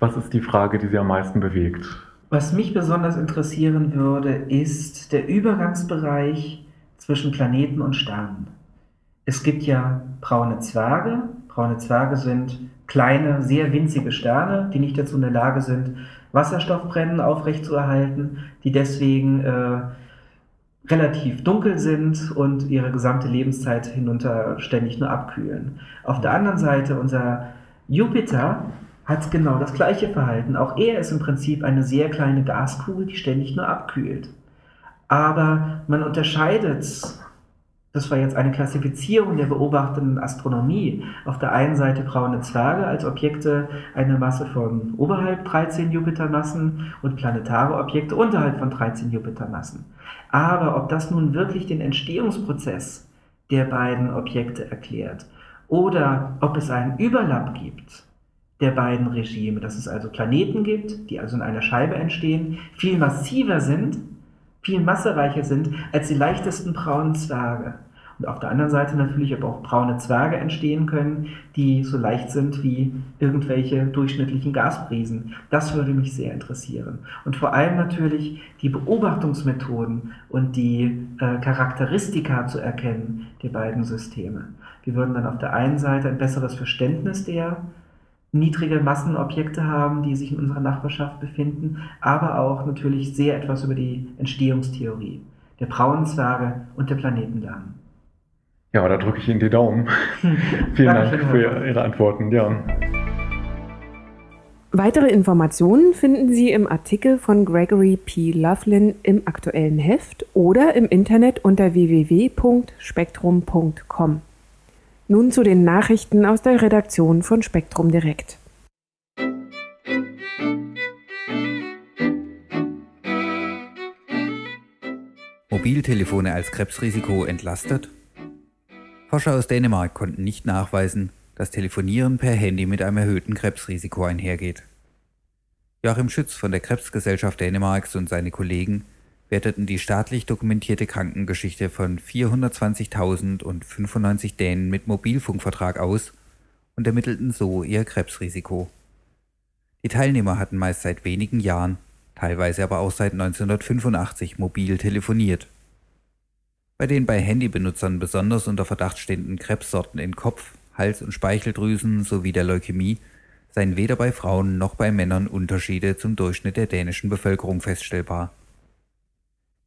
was 0.00 0.16
ist 0.18 0.34
die 0.34 0.42
Frage, 0.42 0.78
die 0.78 0.88
Sie 0.88 0.98
am 0.98 1.06
meisten 1.06 1.40
bewegt? 1.40 1.86
Was 2.28 2.52
mich 2.52 2.74
besonders 2.74 3.16
interessieren 3.16 3.94
würde, 3.94 4.34
ist 4.34 5.12
der 5.12 5.28
Übergangsbereich 5.28 6.63
zwischen 7.04 7.32
Planeten 7.32 7.82
und 7.82 7.94
Sternen. 7.94 8.46
Es 9.26 9.42
gibt 9.42 9.62
ja 9.62 10.02
braune 10.20 10.60
Zwerge. 10.60 11.24
Braune 11.48 11.76
Zwerge 11.76 12.16
sind 12.16 12.58
kleine, 12.86 13.42
sehr 13.42 13.72
winzige 13.72 14.10
Sterne, 14.10 14.70
die 14.72 14.78
nicht 14.78 14.98
dazu 14.98 15.16
in 15.16 15.22
der 15.22 15.30
Lage 15.30 15.60
sind, 15.60 15.96
Wasserstoffbrennen 16.32 17.20
aufrechtzuerhalten, 17.20 18.38
die 18.64 18.72
deswegen 18.72 19.44
äh, 19.44 19.80
relativ 20.90 21.44
dunkel 21.44 21.78
sind 21.78 22.32
und 22.34 22.68
ihre 22.68 22.90
gesamte 22.90 23.28
Lebenszeit 23.28 23.86
hinunter 23.86 24.58
ständig 24.58 24.98
nur 24.98 25.10
abkühlen. 25.10 25.80
Auf 26.02 26.20
der 26.20 26.32
anderen 26.32 26.58
Seite 26.58 26.98
unser 26.98 27.52
Jupiter 27.86 28.64
hat 29.04 29.30
genau 29.30 29.58
das 29.58 29.74
gleiche 29.74 30.08
Verhalten. 30.08 30.56
Auch 30.56 30.76
er 30.78 30.98
ist 30.98 31.12
im 31.12 31.18
Prinzip 31.18 31.62
eine 31.62 31.82
sehr 31.82 32.10
kleine 32.10 32.42
Gaskugel, 32.42 33.06
die 33.06 33.16
ständig 33.16 33.54
nur 33.54 33.68
abkühlt. 33.68 34.28
Aber 35.14 35.82
man 35.86 36.02
unterscheidet 36.02 36.84
das 37.92 38.10
war 38.10 38.18
jetzt 38.18 38.34
eine 38.34 38.50
Klassifizierung 38.50 39.36
der 39.36 39.46
beobachtenden 39.46 40.18
Astronomie. 40.18 41.04
Auf 41.24 41.38
der 41.38 41.52
einen 41.52 41.76
Seite 41.76 42.02
braune 42.02 42.40
Zwerge 42.40 42.84
als 42.84 43.04
Objekte 43.04 43.68
einer 43.94 44.18
Masse 44.18 44.46
von 44.46 44.94
oberhalb 44.96 45.44
13 45.44 45.92
Jupitermassen 45.92 46.92
und 47.02 47.14
planetare 47.14 47.78
Objekte 47.78 48.16
unterhalb 48.16 48.58
von 48.58 48.70
13 48.70 49.12
Jupitermassen. 49.12 49.84
Aber 50.30 50.76
ob 50.76 50.88
das 50.88 51.12
nun 51.12 51.34
wirklich 51.34 51.66
den 51.66 51.80
Entstehungsprozess 51.80 53.08
der 53.52 53.66
beiden 53.66 54.12
Objekte 54.12 54.68
erklärt 54.68 55.26
oder 55.68 56.36
ob 56.40 56.56
es 56.56 56.70
einen 56.70 56.98
Überlapp 56.98 57.54
gibt 57.54 58.02
der 58.60 58.72
beiden 58.72 59.06
Regime, 59.06 59.60
dass 59.60 59.76
es 59.76 59.86
also 59.86 60.08
Planeten 60.08 60.64
gibt, 60.64 61.10
die 61.10 61.20
also 61.20 61.36
in 61.36 61.42
einer 61.42 61.62
Scheibe 61.62 61.94
entstehen, 61.94 62.58
viel 62.76 62.98
massiver 62.98 63.60
sind 63.60 63.98
viel 64.64 64.80
massereicher 64.80 65.44
sind 65.44 65.70
als 65.92 66.08
die 66.08 66.14
leichtesten 66.14 66.72
braunen 66.72 67.14
Zwerge. 67.14 67.74
Und 68.18 68.28
auf 68.28 68.38
der 68.38 68.50
anderen 68.50 68.70
Seite 68.70 68.96
natürlich 68.96 69.34
aber 69.34 69.48
auch 69.48 69.62
braune 69.62 69.98
Zwerge 69.98 70.36
entstehen 70.36 70.86
können, 70.86 71.28
die 71.56 71.82
so 71.82 71.98
leicht 71.98 72.30
sind 72.30 72.62
wie 72.62 72.92
irgendwelche 73.18 73.84
durchschnittlichen 73.86 74.52
Gaspriesen. 74.52 75.34
Das 75.50 75.74
würde 75.74 75.92
mich 75.92 76.14
sehr 76.14 76.32
interessieren. 76.32 77.00
Und 77.24 77.36
vor 77.36 77.52
allem 77.52 77.76
natürlich 77.76 78.40
die 78.62 78.68
Beobachtungsmethoden 78.68 80.12
und 80.28 80.54
die 80.54 81.06
äh, 81.18 81.40
Charakteristika 81.40 82.46
zu 82.46 82.60
erkennen 82.60 83.26
der 83.42 83.48
beiden 83.48 83.82
Systeme. 83.82 84.44
Wir 84.84 84.94
würden 84.94 85.14
dann 85.14 85.26
auf 85.26 85.38
der 85.38 85.52
einen 85.52 85.78
Seite 85.78 86.08
ein 86.08 86.18
besseres 86.18 86.54
Verständnis 86.54 87.24
der 87.24 87.56
niedrige 88.34 88.80
Massenobjekte 88.80 89.64
haben, 89.64 90.02
die 90.02 90.16
sich 90.16 90.32
in 90.32 90.38
unserer 90.38 90.60
Nachbarschaft 90.60 91.20
befinden, 91.20 91.82
aber 92.00 92.38
auch 92.38 92.66
natürlich 92.66 93.14
sehr 93.14 93.36
etwas 93.36 93.64
über 93.64 93.74
die 93.74 94.08
Entstehungstheorie 94.18 95.20
der 95.60 95.66
braunen 95.66 96.06
Zwerge 96.06 96.62
und 96.76 96.90
der 96.90 96.96
Planeten 96.96 97.40
lernen. 97.40 97.78
Ja, 98.72 98.88
da 98.88 98.96
drücke 98.96 99.18
ich 99.18 99.28
Ihnen 99.28 99.38
die 99.38 99.50
Daumen. 99.50 99.88
Vielen 100.74 100.94
Dank 100.94 101.22
für 101.30 101.64
Ihre 101.64 101.82
Antworten. 101.82 102.32
Ja. 102.32 102.50
Weitere 104.72 105.06
Informationen 105.06 105.94
finden 105.94 106.34
Sie 106.34 106.50
im 106.50 106.66
Artikel 106.66 107.18
von 107.18 107.44
Gregory 107.44 107.96
P. 107.96 108.32
Loughlin 108.32 108.96
im 109.04 109.22
aktuellen 109.26 109.78
Heft 109.78 110.26
oder 110.34 110.74
im 110.74 110.86
Internet 110.86 111.44
unter 111.44 111.74
www.spektrum.com. 111.74 114.22
Nun 115.06 115.30
zu 115.32 115.42
den 115.42 115.64
Nachrichten 115.64 116.24
aus 116.24 116.40
der 116.40 116.62
Redaktion 116.62 117.22
von 117.22 117.42
Spektrum 117.42 117.90
Direkt. 117.90 118.38
Mobiltelefone 125.50 126.32
als 126.32 126.50
Krebsrisiko 126.52 127.26
entlastet? 127.26 127.90
Forscher 129.10 129.34
aus 129.34 129.46
Dänemark 129.46 129.92
konnten 129.92 130.24
nicht 130.24 130.46
nachweisen, 130.46 131.10
dass 131.34 131.50
Telefonieren 131.50 132.16
per 132.16 132.32
Handy 132.32 132.64
mit 132.64 132.80
einem 132.80 132.96
erhöhten 132.96 133.34
Krebsrisiko 133.34 134.04
einhergeht. 134.04 134.62
Joachim 135.82 136.08
Schütz 136.08 136.32
von 136.32 136.50
der 136.50 136.60
Krebsgesellschaft 136.60 137.40
Dänemarks 137.40 137.94
und 137.94 138.08
seine 138.08 138.30
Kollegen 138.30 138.86
werteten 139.28 139.66
die 139.66 139.78
staatlich 139.78 140.24
dokumentierte 140.26 140.86
Krankengeschichte 140.86 141.70
von 141.70 141.98
420.095 141.98 144.36
Dänen 144.36 144.70
mit 144.70 144.86
Mobilfunkvertrag 144.86 145.78
aus 145.78 146.12
und 146.76 146.86
ermittelten 146.86 147.32
so 147.32 147.62
ihr 147.62 147.84
Krebsrisiko. 147.84 148.70
Die 149.82 149.88
Teilnehmer 149.88 150.38
hatten 150.38 150.56
meist 150.56 150.82
seit 150.82 151.04
wenigen 151.04 151.40
Jahren, 151.40 151.78
teilweise 152.14 152.62
aber 152.62 152.78
auch 152.78 152.92
seit 152.92 153.12
1985 153.12 154.38
mobil 154.38 154.78
telefoniert. 154.78 155.48
Bei 156.78 156.86
den 156.86 157.04
bei 157.06 157.20
Handybenutzern 157.20 157.98
besonders 157.98 158.48
unter 158.48 158.64
Verdacht 158.64 158.98
stehenden 158.98 159.38
Krebssorten 159.38 160.00
in 160.00 160.16
Kopf, 160.16 160.52
Hals- 160.76 161.02
und 161.02 161.12
Speicheldrüsen 161.12 162.02
sowie 162.02 162.32
der 162.32 162.44
Leukämie 162.44 162.98
seien 163.52 163.76
weder 163.76 163.94
bei 163.94 164.10
Frauen 164.10 164.58
noch 164.58 164.74
bei 164.74 164.90
Männern 164.90 165.28
Unterschiede 165.28 165.96
zum 165.96 166.16
Durchschnitt 166.16 166.56
der 166.56 166.66
dänischen 166.66 167.08
Bevölkerung 167.08 167.60
feststellbar. 167.60 168.32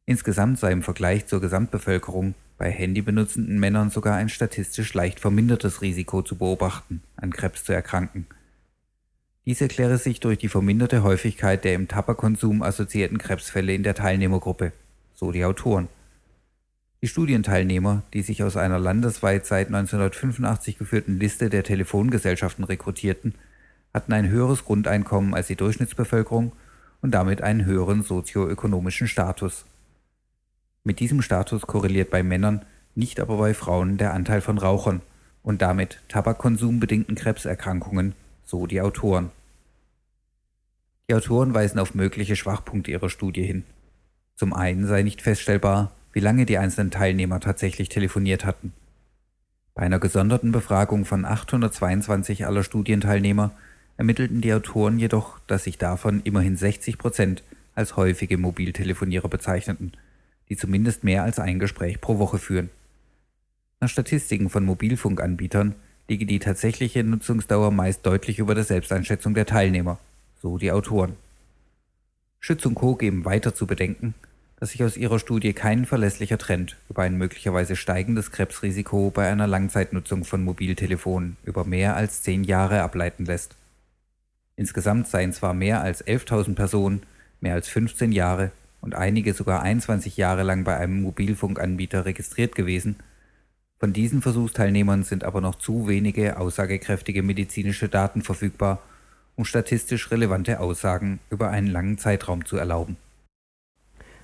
Insgesamt 0.08 0.58
sei 0.58 0.72
im 0.72 0.82
Vergleich 0.82 1.26
zur 1.26 1.42
Gesamtbevölkerung 1.42 2.34
bei 2.56 2.70
handybenutzenden 2.70 3.60
Männern 3.60 3.90
sogar 3.90 4.16
ein 4.16 4.30
statistisch 4.30 4.94
leicht 4.94 5.20
vermindertes 5.20 5.82
Risiko 5.82 6.22
zu 6.22 6.36
beobachten, 6.36 7.02
an 7.16 7.30
Krebs 7.30 7.64
zu 7.64 7.74
erkranken. 7.74 8.26
Dies 9.44 9.60
erkläre 9.60 9.98
sich 9.98 10.20
durch 10.20 10.38
die 10.38 10.48
verminderte 10.48 11.02
Häufigkeit 11.02 11.62
der 11.62 11.74
im 11.74 11.88
Tabakkonsum 11.88 12.62
assoziierten 12.62 13.18
Krebsfälle 13.18 13.74
in 13.74 13.82
der 13.82 13.94
Teilnehmergruppe, 13.94 14.72
so 15.14 15.30
die 15.30 15.44
Autoren. 15.44 15.88
Die 17.02 17.08
Studienteilnehmer, 17.08 18.02
die 18.14 18.22
sich 18.22 18.42
aus 18.42 18.56
einer 18.56 18.78
landesweit 18.78 19.44
seit 19.44 19.66
1985 19.66 20.78
geführten 20.78 21.20
Liste 21.20 21.50
der 21.50 21.64
Telefongesellschaften 21.64 22.64
rekrutierten, 22.64 23.34
hatten 23.92 24.14
ein 24.14 24.30
höheres 24.30 24.64
Grundeinkommen 24.64 25.34
als 25.34 25.48
die 25.48 25.56
Durchschnittsbevölkerung 25.56 26.52
und 27.02 27.10
damit 27.10 27.42
einen 27.42 27.66
höheren 27.66 28.02
sozioökonomischen 28.02 29.06
Status. 29.06 29.66
Mit 30.88 31.00
diesem 31.00 31.20
Status 31.20 31.66
korreliert 31.66 32.08
bei 32.08 32.22
Männern, 32.22 32.64
nicht 32.94 33.20
aber 33.20 33.36
bei 33.36 33.52
Frauen 33.52 33.98
der 33.98 34.14
Anteil 34.14 34.40
von 34.40 34.56
Rauchern 34.56 35.02
und 35.42 35.60
damit 35.60 36.00
tabakkonsumbedingten 36.08 37.14
Krebserkrankungen, 37.14 38.14
so 38.46 38.66
die 38.66 38.80
Autoren. 38.80 39.28
Die 41.06 41.14
Autoren 41.14 41.52
weisen 41.52 41.78
auf 41.78 41.94
mögliche 41.94 42.36
Schwachpunkte 42.36 42.90
ihrer 42.90 43.10
Studie 43.10 43.42
hin. 43.42 43.64
Zum 44.34 44.54
einen 44.54 44.86
sei 44.86 45.02
nicht 45.02 45.20
feststellbar, 45.20 45.92
wie 46.14 46.20
lange 46.20 46.46
die 46.46 46.56
einzelnen 46.56 46.90
Teilnehmer 46.90 47.38
tatsächlich 47.38 47.90
telefoniert 47.90 48.46
hatten. 48.46 48.72
Bei 49.74 49.82
einer 49.82 49.98
gesonderten 49.98 50.52
Befragung 50.52 51.04
von 51.04 51.26
822 51.26 52.46
aller 52.46 52.64
Studienteilnehmer 52.64 53.50
ermittelten 53.98 54.40
die 54.40 54.54
Autoren 54.54 54.98
jedoch, 54.98 55.38
dass 55.48 55.64
sich 55.64 55.76
davon 55.76 56.22
immerhin 56.24 56.56
60 56.56 56.96
Prozent 56.96 57.42
als 57.74 57.96
häufige 57.98 58.38
Mobiltelefonierer 58.38 59.28
bezeichneten– 59.28 59.92
die 60.48 60.56
zumindest 60.56 61.04
mehr 61.04 61.22
als 61.22 61.38
ein 61.38 61.58
Gespräch 61.58 62.00
pro 62.00 62.18
Woche 62.18 62.38
führen. 62.38 62.70
Nach 63.80 63.88
Statistiken 63.88 64.50
von 64.50 64.64
Mobilfunkanbietern 64.64 65.74
liege 66.08 66.26
die 66.26 66.38
tatsächliche 66.38 67.04
Nutzungsdauer 67.04 67.70
meist 67.70 68.04
deutlich 68.04 68.38
über 68.38 68.54
der 68.54 68.64
Selbsteinschätzung 68.64 69.34
der 69.34 69.46
Teilnehmer, 69.46 69.98
so 70.42 70.58
die 70.58 70.72
Autoren. 70.72 71.14
Schütz 72.40 72.64
und 72.66 72.74
Co. 72.74 72.94
geben 72.94 73.24
weiter 73.24 73.54
zu 73.54 73.66
bedenken, 73.66 74.14
dass 74.58 74.70
sich 74.70 74.82
aus 74.82 74.96
ihrer 74.96 75.18
Studie 75.18 75.52
kein 75.52 75.86
verlässlicher 75.86 76.38
Trend 76.38 76.76
über 76.88 77.02
ein 77.02 77.16
möglicherweise 77.16 77.76
steigendes 77.76 78.32
Krebsrisiko 78.32 79.10
bei 79.10 79.30
einer 79.30 79.46
Langzeitnutzung 79.46 80.24
von 80.24 80.42
Mobiltelefonen 80.42 81.36
über 81.44 81.64
mehr 81.64 81.94
als 81.94 82.22
zehn 82.22 82.42
Jahre 82.42 82.82
ableiten 82.82 83.24
lässt. 83.24 83.56
Insgesamt 84.56 85.06
seien 85.06 85.32
zwar 85.32 85.54
mehr 85.54 85.80
als 85.82 86.04
11.000 86.04 86.54
Personen 86.56 87.02
mehr 87.40 87.54
als 87.54 87.68
15 87.68 88.10
Jahre 88.10 88.50
und 88.80 88.94
einige 88.94 89.34
sogar 89.34 89.62
21 89.62 90.16
Jahre 90.16 90.42
lang 90.42 90.64
bei 90.64 90.76
einem 90.76 91.02
Mobilfunkanbieter 91.02 92.04
registriert 92.04 92.54
gewesen. 92.54 92.96
Von 93.78 93.92
diesen 93.92 94.22
Versuchsteilnehmern 94.22 95.04
sind 95.04 95.24
aber 95.24 95.40
noch 95.40 95.56
zu 95.56 95.88
wenige 95.88 96.38
aussagekräftige 96.38 97.22
medizinische 97.22 97.88
Daten 97.88 98.22
verfügbar, 98.22 98.80
um 99.36 99.44
statistisch 99.44 100.10
relevante 100.10 100.58
Aussagen 100.58 101.20
über 101.30 101.50
einen 101.50 101.68
langen 101.68 101.98
Zeitraum 101.98 102.44
zu 102.44 102.56
erlauben. 102.56 102.96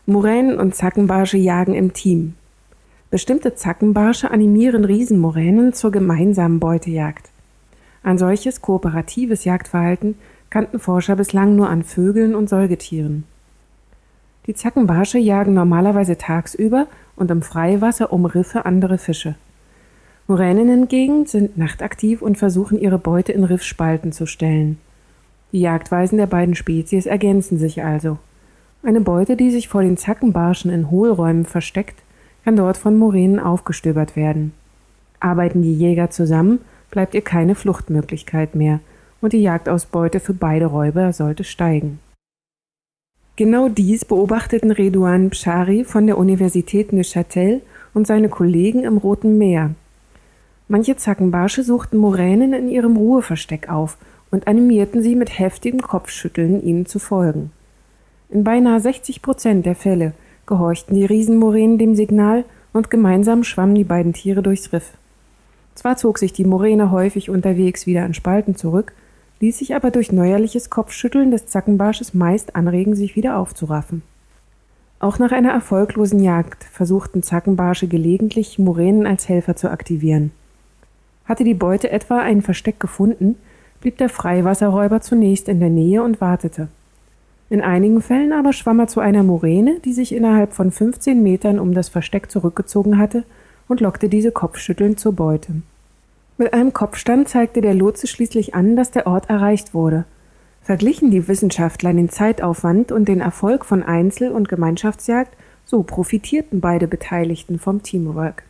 Muränen 0.06 0.58
und 0.58 0.74
Zackenbarsche 0.74 1.38
jagen 1.38 1.74
im 1.74 1.92
Team. 1.92 2.34
Bestimmte 3.10 3.54
Zackenbarsche 3.54 4.30
animieren 4.30 4.84
Riesenmoränen 4.84 5.72
zur 5.72 5.92
gemeinsamen 5.92 6.58
Beutejagd. 6.58 7.30
Ein 8.02 8.18
solches 8.18 8.60
kooperatives 8.60 9.44
Jagdverhalten 9.44 10.16
kannten 10.50 10.78
Forscher 10.78 11.16
bislang 11.16 11.56
nur 11.56 11.70
an 11.70 11.84
Vögeln 11.84 12.34
und 12.34 12.48
Säugetieren. 12.48 13.24
Die 14.46 14.54
Zackenbarsche 14.54 15.18
jagen 15.18 15.54
normalerweise 15.54 16.18
tagsüber 16.18 16.86
und 17.16 17.30
im 17.30 17.40
Freiwasser 17.40 18.12
um 18.12 18.26
Riffe 18.26 18.66
andere 18.66 18.98
Fische. 18.98 19.36
Moränen 20.26 20.68
hingegen 20.68 21.26
sind 21.26 21.56
nachtaktiv 21.56 22.20
und 22.20 22.36
versuchen 22.36 22.78
ihre 22.78 22.98
Beute 22.98 23.32
in 23.32 23.44
Riffspalten 23.44 24.12
zu 24.12 24.26
stellen. 24.26 24.78
Die 25.52 25.60
Jagdweisen 25.60 26.18
der 26.18 26.26
beiden 26.26 26.54
Spezies 26.54 27.06
ergänzen 27.06 27.58
sich 27.58 27.82
also. 27.82 28.18
Eine 28.82 29.00
Beute, 29.00 29.36
die 29.36 29.50
sich 29.50 29.68
vor 29.68 29.82
den 29.82 29.96
Zackenbarschen 29.96 30.70
in 30.70 30.90
Hohlräumen 30.90 31.46
versteckt, 31.46 32.02
kann 32.44 32.56
dort 32.56 32.76
von 32.76 32.98
Moränen 32.98 33.40
aufgestöbert 33.40 34.16
werden. 34.16 34.52
Arbeiten 35.20 35.62
die 35.62 35.74
Jäger 35.74 36.10
zusammen, 36.10 36.60
bleibt 36.90 37.14
ihr 37.14 37.22
keine 37.22 37.54
Fluchtmöglichkeit 37.54 38.54
mehr 38.54 38.80
und 39.22 39.32
die 39.32 39.42
Jagdausbeute 39.42 40.20
für 40.20 40.34
beide 40.34 40.66
Räuber 40.66 41.14
sollte 41.14 41.44
steigen. 41.44 41.98
Genau 43.36 43.68
dies 43.68 44.04
beobachteten 44.04 44.70
Redouan 44.70 45.28
Bshari 45.28 45.82
von 45.82 46.06
der 46.06 46.18
Universität 46.18 46.92
Neuchâtel 46.92 47.62
und 47.92 48.06
seine 48.06 48.28
Kollegen 48.28 48.84
im 48.84 48.96
Roten 48.96 49.38
Meer. 49.38 49.74
Manche 50.68 50.96
Zackenbarsche 50.96 51.64
suchten 51.64 51.98
Moränen 51.98 52.52
in 52.52 52.68
ihrem 52.68 52.96
Ruheversteck 52.96 53.68
auf 53.68 53.98
und 54.30 54.46
animierten 54.46 55.02
sie 55.02 55.16
mit 55.16 55.36
heftigem 55.36 55.82
Kopfschütteln, 55.82 56.62
ihnen 56.62 56.86
zu 56.86 57.00
folgen. 57.00 57.50
In 58.30 58.44
beinahe 58.44 58.78
60 58.78 59.20
Prozent 59.20 59.66
der 59.66 59.74
Fälle 59.74 60.12
gehorchten 60.46 60.94
die 60.94 61.04
Riesenmoränen 61.04 61.76
dem 61.76 61.96
Signal 61.96 62.44
und 62.72 62.88
gemeinsam 62.88 63.42
schwammen 63.42 63.74
die 63.74 63.82
beiden 63.82 64.12
Tiere 64.12 64.44
durchs 64.44 64.72
Riff. 64.72 64.92
Zwar 65.74 65.96
zog 65.96 66.18
sich 66.18 66.32
die 66.32 66.44
Moräne 66.44 66.92
häufig 66.92 67.30
unterwegs 67.30 67.84
wieder 67.84 68.04
an 68.04 68.14
Spalten 68.14 68.54
zurück, 68.54 68.92
ließ 69.40 69.58
sich 69.58 69.74
aber 69.74 69.90
durch 69.90 70.12
neuerliches 70.12 70.70
Kopfschütteln 70.70 71.30
des 71.30 71.46
Zackenbarsches 71.46 72.14
meist 72.14 72.56
anregen, 72.56 72.94
sich 72.94 73.16
wieder 73.16 73.38
aufzuraffen. 73.38 74.02
Auch 75.00 75.18
nach 75.18 75.32
einer 75.32 75.50
erfolglosen 75.50 76.22
Jagd 76.22 76.64
versuchten 76.64 77.22
Zackenbarsche 77.22 77.88
gelegentlich, 77.88 78.58
Moränen 78.58 79.06
als 79.06 79.28
Helfer 79.28 79.56
zu 79.56 79.70
aktivieren. 79.70 80.30
Hatte 81.26 81.44
die 81.44 81.54
Beute 81.54 81.90
etwa 81.90 82.20
ein 82.20 82.42
Versteck 82.42 82.80
gefunden, 82.80 83.36
blieb 83.80 83.98
der 83.98 84.08
Freiwasserräuber 84.08 85.00
zunächst 85.00 85.48
in 85.48 85.60
der 85.60 85.70
Nähe 85.70 86.02
und 86.02 86.20
wartete. 86.20 86.68
In 87.50 87.60
einigen 87.60 88.00
Fällen 88.00 88.32
aber 88.32 88.52
schwamm 88.52 88.80
er 88.80 88.88
zu 88.88 89.00
einer 89.00 89.22
Moräne, 89.22 89.78
die 89.84 89.92
sich 89.92 90.14
innerhalb 90.14 90.54
von 90.54 90.70
15 90.70 91.22
Metern 91.22 91.58
um 91.58 91.74
das 91.74 91.88
Versteck 91.88 92.30
zurückgezogen 92.30 92.98
hatte, 92.98 93.24
und 93.68 93.80
lockte 93.80 94.08
diese 94.08 94.32
kopfschüttelnd 94.32 95.00
zur 95.00 95.12
Beute. 95.12 95.62
Mit 96.36 96.52
einem 96.52 96.72
Kopfstand 96.72 97.28
zeigte 97.28 97.60
der 97.60 97.74
Lotse 97.74 98.08
schließlich 98.08 98.56
an, 98.56 98.74
dass 98.74 98.90
der 98.90 99.06
Ort 99.06 99.30
erreicht 99.30 99.72
wurde. 99.72 100.04
Verglichen 100.62 101.12
die 101.12 101.28
Wissenschaftler 101.28 101.92
den 101.92 102.08
Zeitaufwand 102.08 102.90
und 102.90 103.06
den 103.06 103.20
Erfolg 103.20 103.64
von 103.64 103.84
Einzel- 103.84 104.32
und 104.32 104.48
Gemeinschaftsjagd, 104.48 105.36
so 105.64 105.84
profitierten 105.84 106.60
beide 106.60 106.88
Beteiligten 106.88 107.60
vom 107.60 107.82
Teamwork. 107.82 108.42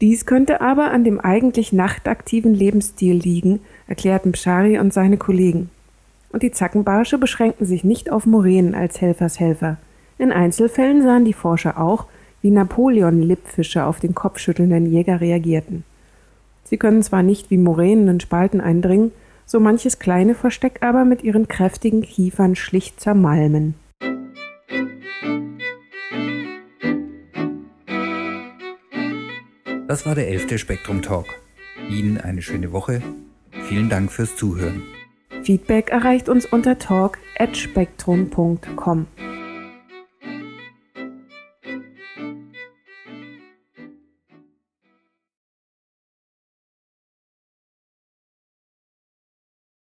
Dies 0.00 0.24
könnte 0.24 0.62
aber 0.62 0.92
an 0.92 1.04
dem 1.04 1.20
eigentlich 1.20 1.74
nachtaktiven 1.74 2.54
Lebensstil 2.54 3.16
liegen, 3.16 3.60
erklärten 3.86 4.32
Pschari 4.32 4.78
und 4.78 4.94
seine 4.94 5.18
Kollegen. 5.18 5.68
Und 6.32 6.42
die 6.42 6.52
Zackenbarsche 6.52 7.18
beschränkten 7.18 7.66
sich 7.66 7.84
nicht 7.84 8.10
auf 8.10 8.24
Moränen 8.24 8.74
als 8.74 9.00
Helfershelfer. 9.00 9.76
In 10.16 10.32
Einzelfällen 10.32 11.02
sahen 11.02 11.26
die 11.26 11.34
Forscher 11.34 11.78
auch, 11.78 12.06
wie 12.40 12.50
Napoleon-Lippfische 12.50 13.84
auf 13.84 14.00
den 14.00 14.14
kopfschüttelnden 14.14 14.86
Jäger 14.86 15.20
reagierten. 15.20 15.84
Sie 16.64 16.76
können 16.76 17.02
zwar 17.02 17.22
nicht 17.22 17.50
wie 17.50 17.58
Moränen 17.58 18.08
in 18.08 18.20
Spalten 18.20 18.60
eindringen, 18.60 19.12
so 19.46 19.58
manches 19.58 19.98
kleine 19.98 20.34
Versteck 20.34 20.82
aber 20.82 21.04
mit 21.04 21.24
ihren 21.24 21.48
kräftigen 21.48 22.02
Kiefern 22.02 22.54
schlicht 22.54 23.00
zermalmen. 23.00 23.74
Das 29.88 30.06
war 30.06 30.14
der 30.14 30.28
elfte 30.28 30.56
Spektrum 30.56 31.02
Talk. 31.02 31.26
Ihnen 31.90 32.18
eine 32.18 32.42
schöne 32.42 32.70
Woche. 32.70 33.02
Vielen 33.68 33.88
Dank 33.88 34.12
fürs 34.12 34.36
Zuhören. 34.36 34.84
Feedback 35.42 35.90
erreicht 35.90 36.28
uns 36.28 36.46
unter 36.46 36.78
talk@spektrum.com. 36.78 39.06